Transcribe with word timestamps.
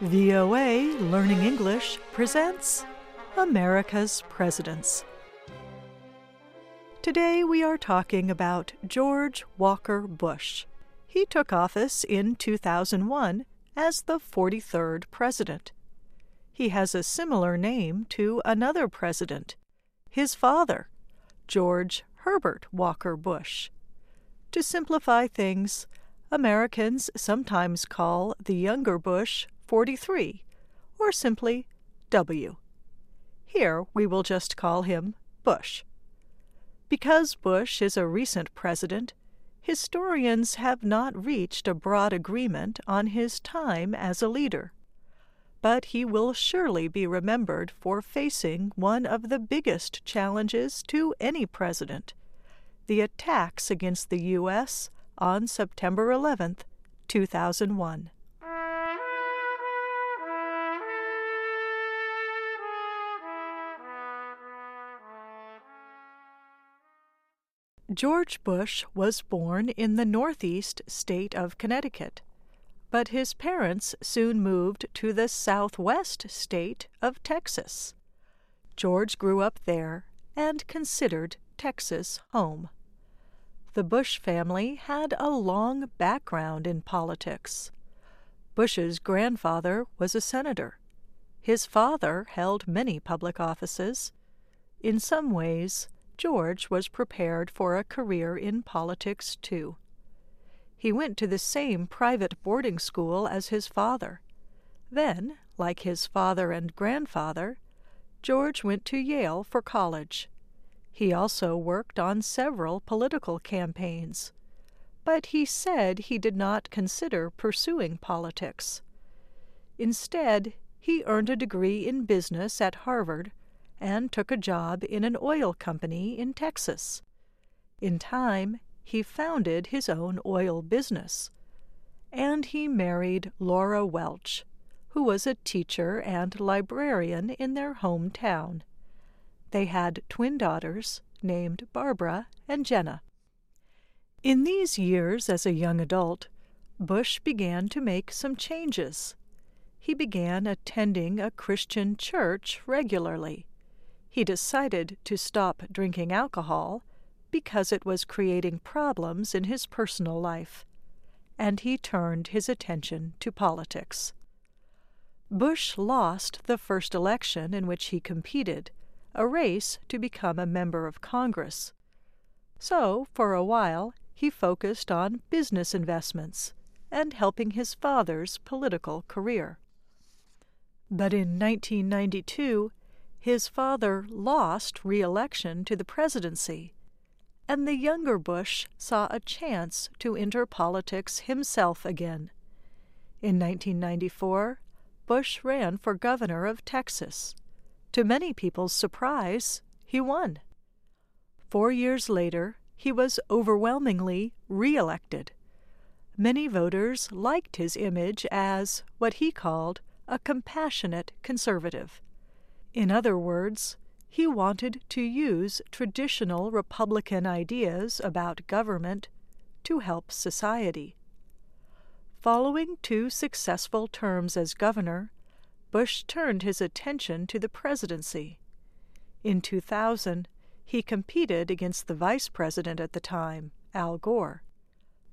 VOA 0.00 0.96
Learning 0.98 1.42
English 1.42 1.98
presents 2.12 2.86
America's 3.36 4.22
Presidents. 4.30 5.04
Today 7.02 7.44
we 7.44 7.62
are 7.62 7.76
talking 7.76 8.30
about 8.30 8.72
George 8.86 9.44
Walker 9.58 10.00
Bush. 10.00 10.64
He 11.06 11.26
took 11.26 11.52
office 11.52 12.02
in 12.04 12.34
2001 12.36 13.44
as 13.76 14.00
the 14.00 14.18
43rd 14.18 15.04
president. 15.10 15.72
He 16.50 16.70
has 16.70 16.94
a 16.94 17.02
similar 17.02 17.58
name 17.58 18.06
to 18.08 18.40
another 18.46 18.88
president, 18.88 19.54
his 20.08 20.34
father, 20.34 20.88
George 21.46 22.04
Herbert 22.24 22.64
Walker 22.72 23.18
Bush. 23.18 23.68
To 24.52 24.62
simplify 24.62 25.26
things, 25.26 25.86
Americans 26.32 27.10
sometimes 27.14 27.84
call 27.84 28.34
the 28.42 28.54
younger 28.54 28.98
Bush 28.98 29.46
43, 29.70 30.42
or 30.98 31.12
simply 31.12 31.64
W. 32.10 32.56
Here 33.46 33.84
we 33.94 34.04
will 34.04 34.24
just 34.24 34.56
call 34.56 34.82
him 34.82 35.14
Bush. 35.44 35.84
Because 36.88 37.36
Bush 37.36 37.80
is 37.80 37.96
a 37.96 38.04
recent 38.04 38.52
president, 38.56 39.14
historians 39.60 40.56
have 40.56 40.82
not 40.82 41.24
reached 41.24 41.68
a 41.68 41.74
broad 41.74 42.12
agreement 42.12 42.80
on 42.88 43.06
his 43.06 43.38
time 43.38 43.94
as 43.94 44.20
a 44.20 44.28
leader. 44.28 44.72
But 45.62 45.84
he 45.84 46.04
will 46.04 46.32
surely 46.32 46.88
be 46.88 47.06
remembered 47.06 47.72
for 47.78 48.02
facing 48.02 48.72
one 48.74 49.06
of 49.06 49.28
the 49.28 49.38
biggest 49.38 50.04
challenges 50.04 50.82
to 50.88 51.14
any 51.20 51.46
president 51.46 52.12
the 52.88 53.02
attacks 53.02 53.70
against 53.70 54.10
the 54.10 54.20
U.S. 54.34 54.90
on 55.16 55.46
September 55.46 56.10
11, 56.10 56.56
2001. 57.06 58.10
George 67.92 68.42
Bush 68.44 68.84
was 68.94 69.22
born 69.22 69.70
in 69.70 69.96
the 69.96 70.04
northeast 70.04 70.80
state 70.86 71.34
of 71.34 71.58
Connecticut, 71.58 72.22
but 72.88 73.08
his 73.08 73.34
parents 73.34 73.96
soon 74.00 74.40
moved 74.40 74.86
to 74.94 75.12
the 75.12 75.26
southwest 75.26 76.30
state 76.30 76.86
of 77.02 77.20
Texas. 77.24 77.94
George 78.76 79.18
grew 79.18 79.40
up 79.40 79.58
there 79.64 80.04
and 80.36 80.64
considered 80.68 81.36
Texas 81.58 82.20
home. 82.30 82.68
The 83.74 83.82
Bush 83.82 84.20
family 84.20 84.76
had 84.76 85.14
a 85.18 85.28
long 85.28 85.90
background 85.98 86.68
in 86.68 86.82
politics. 86.82 87.72
Bush's 88.54 89.00
grandfather 89.00 89.84
was 89.98 90.14
a 90.14 90.20
senator. 90.20 90.78
His 91.40 91.66
father 91.66 92.26
held 92.30 92.68
many 92.68 93.00
public 93.00 93.40
offices. 93.40 94.12
In 94.80 95.00
some 95.00 95.30
ways, 95.30 95.88
George 96.20 96.68
was 96.68 96.86
prepared 96.86 97.50
for 97.50 97.78
a 97.78 97.82
career 97.82 98.36
in 98.36 98.62
politics, 98.62 99.36
too. 99.36 99.76
He 100.76 100.92
went 100.92 101.16
to 101.16 101.26
the 101.26 101.38
same 101.38 101.86
private 101.86 102.34
boarding 102.42 102.78
school 102.78 103.26
as 103.26 103.48
his 103.48 103.66
father. 103.66 104.20
Then, 104.92 105.38
like 105.56 105.80
his 105.80 106.06
father 106.06 106.52
and 106.52 106.76
grandfather, 106.76 107.58
George 108.22 108.62
went 108.62 108.84
to 108.84 108.98
Yale 108.98 109.42
for 109.42 109.62
college. 109.62 110.28
He 110.92 111.10
also 111.10 111.56
worked 111.56 111.98
on 111.98 112.20
several 112.20 112.80
political 112.80 113.38
campaigns. 113.38 114.34
But 115.06 115.24
he 115.32 115.46
said 115.46 116.00
he 116.00 116.18
did 116.18 116.36
not 116.36 116.68
consider 116.68 117.30
pursuing 117.30 117.96
politics. 117.96 118.82
Instead, 119.78 120.52
he 120.78 121.02
earned 121.06 121.30
a 121.30 121.34
degree 121.36 121.88
in 121.88 122.04
business 122.04 122.60
at 122.60 122.84
Harvard 122.84 123.32
and 123.80 124.12
took 124.12 124.30
a 124.30 124.36
job 124.36 124.84
in 124.88 125.04
an 125.04 125.16
oil 125.22 125.54
company 125.54 126.18
in 126.18 126.34
Texas. 126.34 127.02
In 127.80 127.98
time, 127.98 128.60
he 128.84 129.02
founded 129.02 129.68
his 129.68 129.88
own 129.88 130.20
oil 130.26 130.60
business. 130.60 131.30
And 132.12 132.44
he 132.44 132.68
married 132.68 133.32
Laura 133.38 133.86
Welch, 133.86 134.44
who 134.88 135.04
was 135.04 135.26
a 135.26 135.36
teacher 135.36 136.00
and 136.00 136.38
librarian 136.38 137.30
in 137.30 137.54
their 137.54 137.74
hometown. 137.74 138.62
They 139.52 139.66
had 139.66 140.02
twin 140.08 140.36
daughters 140.36 141.00
named 141.22 141.66
Barbara 141.72 142.26
and 142.48 142.66
Jenna. 142.66 143.02
In 144.22 144.44
these 144.44 144.78
years 144.78 145.30
as 145.30 145.46
a 145.46 145.52
young 145.52 145.80
adult, 145.80 146.28
Bush 146.78 147.20
began 147.20 147.68
to 147.68 147.80
make 147.80 148.10
some 148.10 148.36
changes. 148.36 149.14
He 149.78 149.94
began 149.94 150.46
attending 150.46 151.18
a 151.18 151.30
Christian 151.30 151.96
church 151.96 152.60
regularly 152.66 153.46
he 154.10 154.24
decided 154.24 154.98
to 155.04 155.16
stop 155.16 155.62
drinking 155.70 156.12
alcohol 156.12 156.82
because 157.30 157.70
it 157.70 157.86
was 157.86 158.04
creating 158.04 158.58
problems 158.58 159.34
in 159.34 159.44
his 159.44 159.66
personal 159.66 160.20
life, 160.20 160.66
and 161.38 161.60
he 161.60 161.78
turned 161.78 162.28
his 162.28 162.48
attention 162.48 163.14
to 163.20 163.30
politics. 163.30 164.12
Bush 165.30 165.78
lost 165.78 166.40
the 166.46 166.58
first 166.58 166.92
election 166.92 167.54
in 167.54 167.68
which 167.68 167.86
he 167.86 168.00
competed, 168.00 168.72
a 169.14 169.28
race 169.28 169.78
to 169.88 169.96
become 169.96 170.40
a 170.40 170.46
member 170.46 170.88
of 170.88 171.00
Congress. 171.00 171.72
So, 172.58 173.06
for 173.14 173.32
a 173.32 173.44
while, 173.44 173.94
he 174.12 174.28
focused 174.28 174.90
on 174.90 175.22
business 175.30 175.72
investments 175.72 176.52
and 176.90 177.12
helping 177.14 177.52
his 177.52 177.74
father's 177.74 178.38
political 178.38 179.04
career. 179.06 179.58
But 180.90 181.14
in 181.14 181.38
1992, 181.38 182.72
his 183.20 183.46
father 183.46 184.06
lost 184.08 184.82
re 184.82 185.02
election 185.02 185.64
to 185.66 185.76
the 185.76 185.84
presidency, 185.84 186.72
and 187.46 187.68
the 187.68 187.76
younger 187.76 188.18
Bush 188.18 188.66
saw 188.78 189.06
a 189.10 189.20
chance 189.20 189.90
to 189.98 190.16
enter 190.16 190.46
politics 190.46 191.20
himself 191.20 191.84
again. 191.84 192.30
In 193.20 193.38
1994, 193.38 194.60
Bush 195.06 195.40
ran 195.44 195.76
for 195.76 195.94
governor 195.94 196.46
of 196.46 196.64
Texas. 196.64 197.34
To 197.92 198.04
many 198.04 198.32
people's 198.32 198.72
surprise, 198.72 199.60
he 199.84 200.00
won. 200.00 200.38
Four 201.50 201.72
years 201.72 202.08
later, 202.08 202.56
he 202.76 202.90
was 202.90 203.20
overwhelmingly 203.28 204.32
re-elected. 204.48 205.32
Many 206.16 206.46
voters 206.46 207.12
liked 207.12 207.56
his 207.56 207.76
image 207.76 208.24
as 208.30 208.82
what 208.98 209.14
he 209.14 209.30
called 209.30 209.80
a 210.08 210.18
compassionate 210.18 211.12
conservative. 211.22 212.00
In 212.72 212.90
other 212.90 213.18
words, 213.18 213.76
he 214.08 214.26
wanted 214.26 214.80
to 214.90 215.00
use 215.00 215.60
traditional 215.72 216.50
Republican 216.50 217.26
ideas 217.26 218.00
about 218.02 218.46
government 218.46 219.08
to 219.64 219.80
help 219.80 220.12
society. 220.12 220.96
Following 222.20 222.76
two 222.82 223.10
successful 223.10 223.88
terms 223.88 224.36
as 224.36 224.54
governor, 224.54 225.10
Bush 225.70 226.04
turned 226.04 226.42
his 226.42 226.60
attention 226.60 227.26
to 227.28 227.38
the 227.38 227.48
presidency. 227.48 228.38
In 229.24 229.40
2000, 229.40 230.28
he 230.64 230.82
competed 230.82 231.50
against 231.50 231.88
the 231.88 231.94
vice 231.94 232.28
president 232.28 232.78
at 232.78 232.92
the 232.92 233.00
time, 233.00 233.50
Al 233.74 233.98
Gore. 233.98 234.42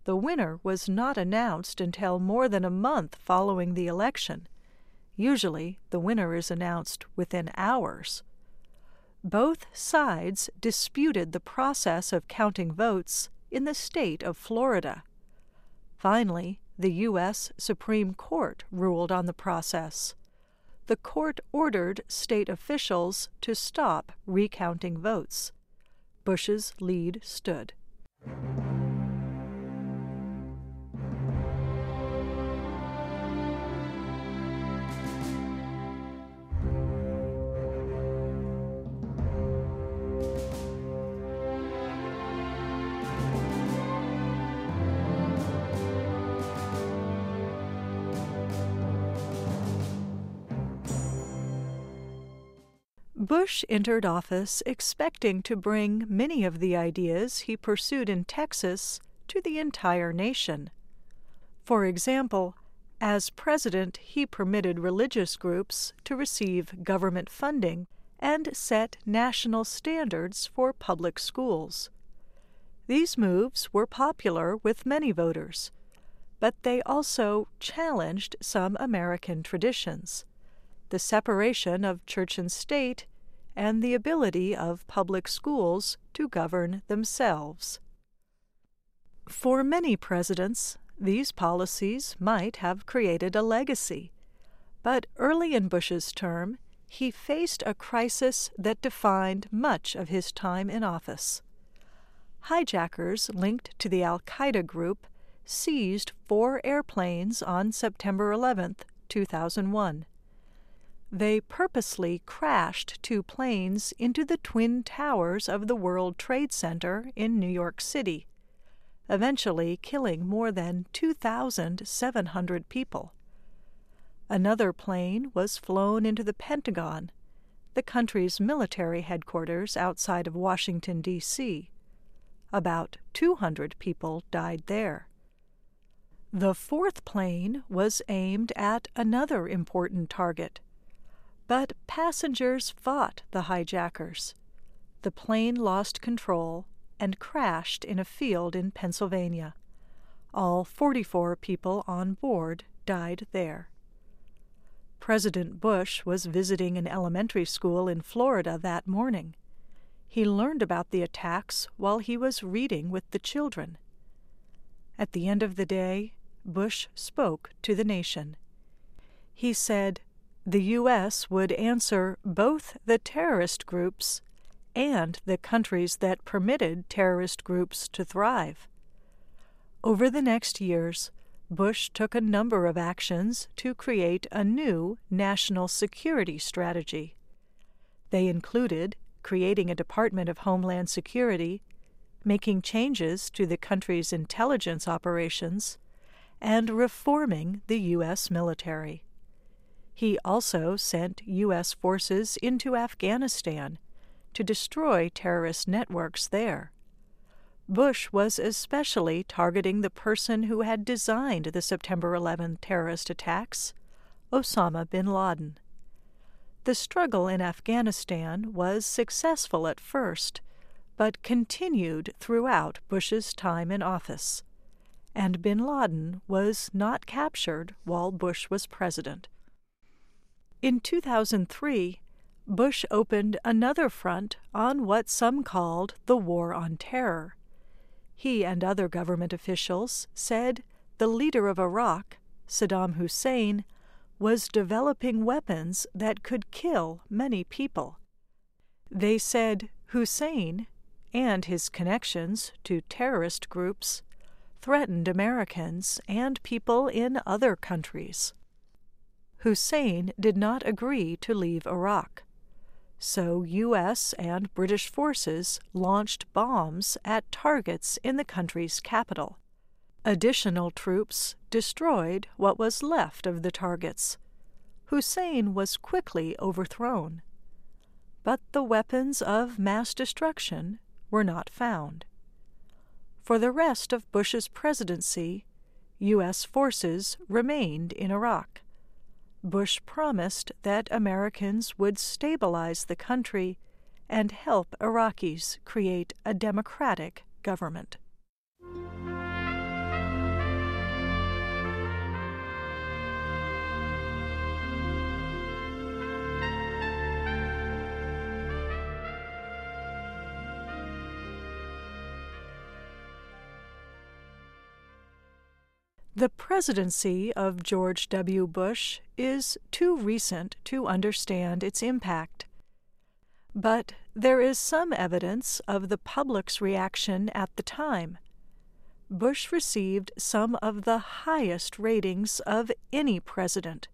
The 0.03 0.15
winner 0.15 0.59
was 0.63 0.87
not 0.87 1.17
announced 1.17 1.81
until 1.81 2.19
more 2.19 2.47
than 2.47 2.63
a 2.63 2.69
month 2.69 3.15
following 3.15 3.73
the 3.73 3.87
election 3.87 4.47
Usually, 5.17 5.79
the 5.89 5.99
winner 5.99 6.35
is 6.35 6.51
announced 6.51 7.05
within 7.15 7.49
hours. 7.57 8.21
Both 9.23 9.65
sides 9.73 10.49
disputed 10.61 11.31
the 11.31 11.39
process 11.39 12.13
of 12.13 12.27
counting 12.27 12.71
votes 12.71 13.29
in 13.49 13.65
the 13.65 13.73
state 13.73 14.21
of 14.21 14.37
Florida. 14.37 15.03
Finally, 15.97 16.61
the 16.77 16.93
U.S. 16.93 17.51
Supreme 17.57 18.13
Court 18.13 18.63
ruled 18.71 19.11
on 19.11 19.25
the 19.25 19.33
process. 19.33 20.13
The 20.85 20.95
court 20.95 21.39
ordered 21.51 22.01
state 22.07 22.47
officials 22.47 23.29
to 23.41 23.55
stop 23.55 24.11
recounting 24.27 24.99
votes. 24.99 25.51
Bush's 26.23 26.73
lead 26.79 27.19
stood. 27.23 27.73
Bush 53.27 53.65
entered 53.67 54.05
office 54.05 54.63
expecting 54.65 55.41
to 55.41 55.57
bring 55.57 56.05
many 56.07 56.45
of 56.45 56.59
the 56.59 56.77
ideas 56.77 57.39
he 57.39 57.57
pursued 57.57 58.07
in 58.07 58.23
Texas 58.23 59.01
to 59.27 59.41
the 59.41 59.59
entire 59.59 60.13
nation. 60.13 60.69
For 61.65 61.83
example, 61.83 62.55
As 63.01 63.29
president, 63.29 63.97
he 63.97 64.25
permitted 64.25 64.79
religious 64.79 65.35
groups 65.35 65.91
to 66.05 66.15
receive 66.15 66.83
government 66.83 67.29
funding 67.29 67.87
and 68.17 68.55
set 68.55 68.97
national 69.05 69.65
standards 69.65 70.47
for 70.47 70.71
public 70.71 71.19
schools. 71.19 71.89
These 72.87 73.17
moves 73.17 73.71
were 73.73 73.85
popular 73.85 74.57
with 74.57 74.85
many 74.85 75.11
voters, 75.11 75.71
but 76.39 76.55
they 76.63 76.81
also 76.83 77.49
challenged 77.59 78.37
some 78.41 78.77
American 78.79 79.43
traditions 79.43 80.25
the 80.89 80.99
separation 80.99 81.83
of 81.83 82.05
church 82.05 82.37
and 82.37 82.51
state, 82.51 83.05
and 83.57 83.81
the 83.81 83.95
ability 83.95 84.55
of 84.55 84.85
public 84.87 85.27
schools 85.27 85.97
to 86.13 86.29
govern 86.29 86.83
themselves. 86.87 87.79
For 89.27 89.63
many 89.63 89.97
presidents, 89.97 90.77
these 90.99 91.31
policies 91.31 92.15
might 92.19 92.57
have 92.57 92.85
created 92.85 93.35
a 93.35 93.41
legacy, 93.41 94.11
but 94.83 95.07
early 95.17 95.55
in 95.55 95.67
Bush's 95.67 96.11
term, 96.11 96.59
he 96.87 97.09
faced 97.11 97.63
a 97.65 97.73
crisis 97.73 98.51
that 98.57 98.81
defined 98.81 99.47
much 99.51 99.95
of 99.95 100.09
his 100.09 100.31
time 100.31 100.69
in 100.69 100.83
office. 100.83 101.41
Hijackers 102.41 103.29
linked 103.33 103.77
to 103.79 103.89
the 103.89 104.03
Al 104.03 104.19
Qaeda 104.19 104.65
group 104.65 105.07
seized 105.45 106.11
four 106.27 106.61
airplanes 106.63 107.41
on 107.41 107.71
September 107.71 108.31
11, 108.31 108.75
2001. 109.09 110.05
They 111.11 111.39
purposely 111.39 112.21
crashed 112.25 113.01
two 113.01 113.23
planes 113.23 113.93
into 113.97 114.25
the 114.25 114.37
twin 114.37 114.83
towers 114.83 115.47
of 115.47 115.67
the 115.67 115.75
World 115.75 116.17
Trade 116.17 116.51
Center 116.51 117.11
in 117.15 117.39
New 117.39 117.47
York 117.47 117.79
City, 117.79 118.27
eventually 119.09 119.77
killing 119.81 120.27
more 120.27 120.51
than 120.51 120.85
2,700 120.91 122.67
people. 122.69 123.13
Another 124.29 124.73
plane 124.73 125.31
was 125.33 125.57
flown 125.57 126.05
into 126.05 126.23
the 126.23 126.33
Pentagon, 126.33 127.09
the 127.73 127.81
country's 127.81 128.39
military 128.41 129.01
headquarters 129.01 129.77
outside 129.77 130.27
of 130.27 130.35
Washington, 130.35 130.99
D.C. 130.99 131.69
About 132.51 132.97
200 133.13 133.75
people 133.79 134.23
died 134.31 134.63
there. 134.65 135.07
The 136.33 136.53
fourth 136.53 137.05
plane 137.05 137.63
was 137.69 138.01
aimed 138.09 138.51
at 138.57 138.89
another 138.95 139.47
important 139.47 140.09
target, 140.09 140.59
but 141.47 141.73
passengers 141.87 142.69
fought 142.71 143.23
the 143.31 143.43
hijackers. 143.43 144.35
The 145.01 145.11
plane 145.11 145.55
lost 145.55 146.01
control 146.01 146.65
and 146.99 147.19
crashed 147.19 147.85
in 147.85 147.99
a 147.99 148.05
field 148.05 148.55
in 148.55 148.71
Pennsylvania. 148.71 149.55
All 150.33 150.63
44 150.63 151.35
people 151.37 151.83
on 151.87 152.13
board 152.13 152.65
died 152.85 153.27
there. 153.31 153.69
President 154.99 155.61
Bush 155.61 156.03
was 156.05 156.25
visiting 156.25 156.77
an 156.77 156.87
elementary 156.87 157.45
school 157.45 157.87
in 157.87 158.01
Florida 158.01 158.57
that 158.61 158.87
morning. 158.87 159.35
He 160.07 160.25
learned 160.25 160.61
about 160.61 160.91
the 160.91 161.01
attacks 161.01 161.67
while 161.77 161.99
he 161.99 162.17
was 162.17 162.43
reading 162.43 162.89
with 162.89 163.09
the 163.11 163.19
children. 163.19 163.77
At 164.97 165.13
the 165.13 165.27
end 165.27 165.43
of 165.43 165.55
the 165.55 165.65
day, 165.65 166.13
Bush 166.43 166.87
spoke 166.95 167.51
to 167.61 167.75
the 167.75 167.83
nation. 167.83 168.35
He 169.33 169.53
said 169.53 170.01
the 170.47 170.63
U.S. 170.63 171.29
would 171.29 171.51
answer 171.51 172.17
both 172.23 172.77
the 172.85 172.97
terrorist 172.97 173.65
groups 173.65 174.21
and 174.73 175.19
the 175.25 175.37
countries 175.37 175.97
that 175.97 176.23
permitted 176.23 176.89
terrorist 176.89 177.43
groups 177.43 177.89
to 177.89 178.05
thrive. 178.05 178.65
Over 179.83 180.09
the 180.09 180.21
next 180.21 180.61
years, 180.61 181.11
Bush 181.51 181.89
took 181.93 182.15
a 182.15 182.21
number 182.21 182.65
of 182.65 182.77
actions 182.77 183.49
to 183.57 183.75
create 183.75 184.25
a 184.31 184.45
new 184.45 184.97
national 185.11 185.67
security 185.67 186.37
strategy. 186.37 187.17
They 188.11 188.27
included 188.27 188.95
creating 189.23 189.69
a 189.69 189.75
Department 189.75 190.29
of 190.29 190.39
Homeland 190.39 190.89
Security, 190.89 191.61
making 192.23 192.61
changes 192.61 193.29
to 193.31 193.45
the 193.45 193.57
country's 193.57 194.13
intelligence 194.13 194.87
operations, 194.87 195.77
and 196.39 196.69
reforming 196.69 197.63
the 197.67 197.81
U.S. 197.81 198.31
military. 198.31 199.03
He 199.97 200.19
also 200.23 200.75
sent 200.75 201.23
U.S. 201.25 201.73
forces 201.73 202.37
into 202.43 202.75
Afghanistan 202.75 203.79
to 204.35 204.43
destroy 204.43 205.09
terrorist 205.09 205.67
networks 205.67 206.27
there. 206.27 206.71
Bush 207.67 208.07
was 208.11 208.37
especially 208.37 209.23
targeting 209.23 209.81
the 209.81 209.89
person 209.89 210.43
who 210.43 210.61
had 210.61 210.85
designed 210.85 211.45
the 211.45 211.63
September 211.63 212.13
11 212.13 212.59
terrorist 212.61 213.09
attacks, 213.09 213.73
Osama 214.31 214.87
bin 214.87 215.07
Laden. 215.07 215.57
The 216.65 216.75
struggle 216.75 217.27
in 217.27 217.41
Afghanistan 217.41 218.53
was 218.53 218.85
successful 218.85 219.65
at 219.65 219.79
first, 219.79 220.41
but 220.95 221.23
continued 221.23 222.13
throughout 222.19 222.77
Bush's 222.87 223.33
time 223.33 223.71
in 223.71 223.81
office, 223.81 224.43
and 225.15 225.41
bin 225.41 225.57
Laden 225.57 226.21
was 226.27 226.69
not 226.71 227.07
captured 227.07 227.73
while 227.83 228.11
Bush 228.11 228.47
was 228.51 228.67
president. 228.67 229.27
In 230.61 230.79
2003, 230.79 231.99
Bush 232.47 232.85
opened 232.89 233.37
another 233.45 233.89
front 233.89 234.37
on 234.53 234.85
what 234.85 235.09
some 235.09 235.43
called 235.43 235.95
the 236.05 236.17
War 236.17 236.53
on 236.53 236.77
Terror 236.77 237.37
he 238.17 238.43
and 238.43 238.63
other 238.63 238.89
government 238.89 239.31
officials 239.31 240.07
said 240.15 240.63
the 240.97 241.05
leader 241.05 241.47
of 241.47 241.59
Iraq, 241.59 242.17
Saddam 242.47 242.95
Hussein, 242.95 243.63
was 244.17 244.47
developing 244.47 245.23
weapons 245.23 245.85
that 245.93 246.23
could 246.23 246.49
kill 246.49 247.01
many 247.11 247.43
people. 247.43 247.99
They 248.89 249.19
said 249.19 249.69
Hussein 249.87 250.65
and 251.13 251.45
his 251.45 251.69
connections 251.69 252.51
to 252.63 252.81
terrorist 252.81 253.49
groups 253.49 254.01
threatened 254.63 255.07
Americans 255.07 256.01
and 256.07 256.41
people 256.41 256.87
in 256.87 257.19
other 257.27 257.55
countries. 257.55 258.33
Hussein 259.39 260.13
did 260.19 260.35
not 260.37 260.65
agree 260.65 261.15
to 261.17 261.33
leave 261.33 261.65
Iraq 261.67 262.23
so 262.99 263.43
U.S. 263.43 264.13
and 264.13 264.53
British 264.53 264.89
forces 264.89 265.59
launched 265.73 266.31
bombs 266.33 266.97
at 267.05 267.31
targets 267.31 267.99
in 268.03 268.17
the 268.17 268.25
country's 268.25 268.79
capital. 268.79 269.37
Additional 270.03 270.71
troops 270.71 271.35
destroyed 271.49 272.27
what 272.37 272.57
was 272.57 272.81
left 272.83 273.27
of 273.27 273.43
the 273.43 273.51
targets. 273.51 274.17
Hussein 274.85 275.53
was 275.53 275.77
quickly 275.77 276.35
overthrown. 276.39 277.21
But 278.23 278.39
the 278.51 278.63
weapons 278.63 279.21
of 279.21 279.59
mass 279.59 279.93
destruction 279.93 280.79
were 281.11 281.23
not 281.23 281.49
found. 281.49 282.05
For 283.21 283.37
the 283.37 283.51
rest 283.51 283.93
of 283.93 284.09
Bush's 284.11 284.47
presidency, 284.47 285.45
U.S. 285.99 286.45
forces 286.45 287.17
remained 287.27 287.91
in 287.93 288.11
Iraq. 288.11 288.56
Bush 289.49 289.79
promised 289.85 290.51
that 290.63 290.87
Americans 290.91 291.77
would 291.77 291.97
stabilize 291.97 292.85
the 292.85 292.95
country 292.95 293.57
and 294.09 294.31
help 294.31 294.75
Iraqis 294.79 295.57
create 295.63 296.13
a 296.25 296.33
democratic 296.33 297.23
government. 297.43 297.97
The 316.17 316.29
presidency 316.29 317.31
of 317.33 317.61
George 317.61 318.09
W. 318.09 318.47
Bush 318.47 319.01
is 319.19 319.55
too 319.69 319.95
recent 319.95 320.55
to 320.63 320.87
understand 320.87 321.63
its 321.63 321.83
impact. 321.83 322.47
But 323.53 323.93
there 324.15 324.41
is 324.41 324.57
some 324.57 324.93
evidence 324.93 325.61
of 325.67 325.89
the 325.89 325.97
public's 325.99 326.59
reaction 326.59 327.29
at 327.35 327.55
the 327.55 327.61
time. 327.61 328.17
Bush 329.11 329.51
received 329.51 330.11
some 330.17 330.57
of 330.59 330.85
the 330.85 330.97
highest 330.97 331.77
ratings 331.77 332.39
of 332.47 332.71
any 332.91 333.19
president. 333.19 333.87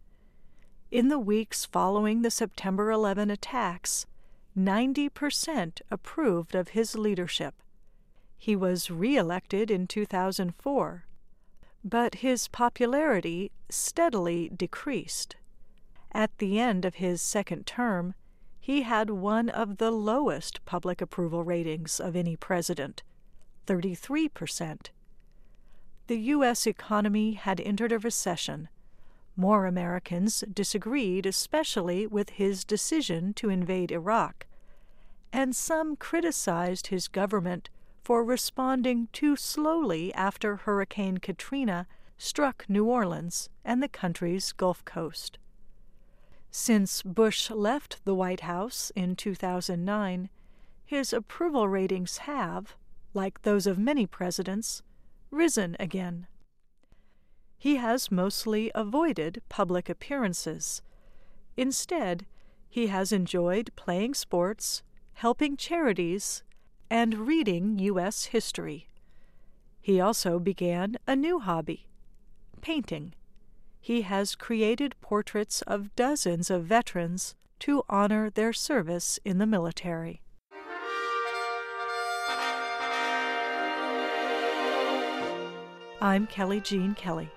In 0.92 1.10
the 1.10 1.20
weeks 1.20 1.66
following 1.66 2.22
the 2.22 2.32
September 2.32 2.90
11 2.90 3.32
attacks, 3.32 4.06
90% 4.58 5.82
approved 5.92 6.56
of 6.56 6.70
his 6.70 6.96
leadership. 6.96 7.56
He 8.38 8.56
was 8.56 8.90
reelected 8.90 9.70
in 9.70 9.88
2004 9.88 11.04
but 11.84 12.16
his 12.16 12.48
popularity 12.48 13.52
steadily 13.70 14.50
decreased. 14.50 15.36
At 16.12 16.38
the 16.38 16.60
end 16.60 16.86
of 16.86 16.96
his 16.96 17.22
second 17.22 17.66
term, 17.66 18.14
he 18.60 18.84
had 18.84 19.10
one 19.10 19.50
of 19.50 19.78
the 19.78 19.92
lowest 19.92 20.64
public 20.64 21.02
approval 21.02 21.44
ratings 21.44 22.00
of 22.00 22.16
any 22.16 22.36
president 22.38 23.04
33%. 23.68 24.88
The 26.08 26.20
U.S. 26.20 26.68
economy 26.68 27.34
had 27.34 27.60
entered 27.60 27.92
a 27.92 28.00
recession, 28.00 28.70
More 29.36 29.66
Americans 29.66 30.44
disagreed, 30.54 31.26
especially 31.26 32.06
with 32.08 32.32
his 32.32 32.64
decision 32.64 33.34
to 33.36 33.50
invade 33.50 33.92
Iraq, 33.92 34.46
and 35.32 35.56
some 35.56 35.96
criticized 35.96 36.88
his 36.88 37.08
government 37.08 37.70
for 38.04 38.24
responding 38.24 39.08
too 39.14 39.36
slowly 39.36 40.14
after 40.14 40.58
Hurricane 40.58 41.20
Katrina 41.20 41.88
struck 42.18 42.66
New 42.68 42.86
Orleans 42.86 43.50
and 43.64 43.82
the 43.82 43.88
country's 43.88 44.52
Gulf 44.52 44.84
Coast. 44.86 45.40
Since 46.52 47.02
Bush 47.02 47.50
left 47.50 48.04
the 48.06 48.14
White 48.14 48.42
House 48.42 48.92
in 48.96 49.16
2009, 49.16 50.30
his 50.86 51.14
approval 51.14 51.68
ratings 51.68 52.18
have, 52.20 52.76
like 53.14 53.42
those 53.42 53.66
of 53.66 53.80
many 53.80 54.06
presidents, 54.06 54.84
risen 55.32 55.76
again. 55.80 56.28
He 57.58 57.78
has 57.78 58.12
mostly 58.12 58.72
avoided 58.76 59.42
public 59.48 59.90
appearances. 59.90 60.82
Instead, 61.56 62.26
he 62.70 62.88
has 62.88 63.12
enjoyed 63.12 63.72
playing 63.76 64.14
sports, 64.14 64.84
helping 65.14 65.56
charities, 65.56 66.44
and 66.90 67.28
reading 67.28 67.80
U.S. 67.80 68.26
history. 68.26 68.88
He 69.82 70.00
also 70.00 70.40
began 70.40 70.98
a 71.08 71.16
new 71.16 71.40
hobby 71.40 71.88
painting. 72.64 73.14
He 73.80 74.04
has 74.04 74.36
created 74.36 74.96
portraits 75.02 75.62
of 75.64 75.94
dozens 75.96 76.50
of 76.50 76.64
veterans 76.64 77.36
to 77.60 77.84
honor 77.90 78.30
their 78.30 78.54
service 78.54 79.20
in 79.26 79.38
the 79.38 79.46
military. 79.46 80.22
I'm 86.02 86.28
Kelly 86.28 86.62
Jean 86.62 86.96
Kelly. 86.96 87.30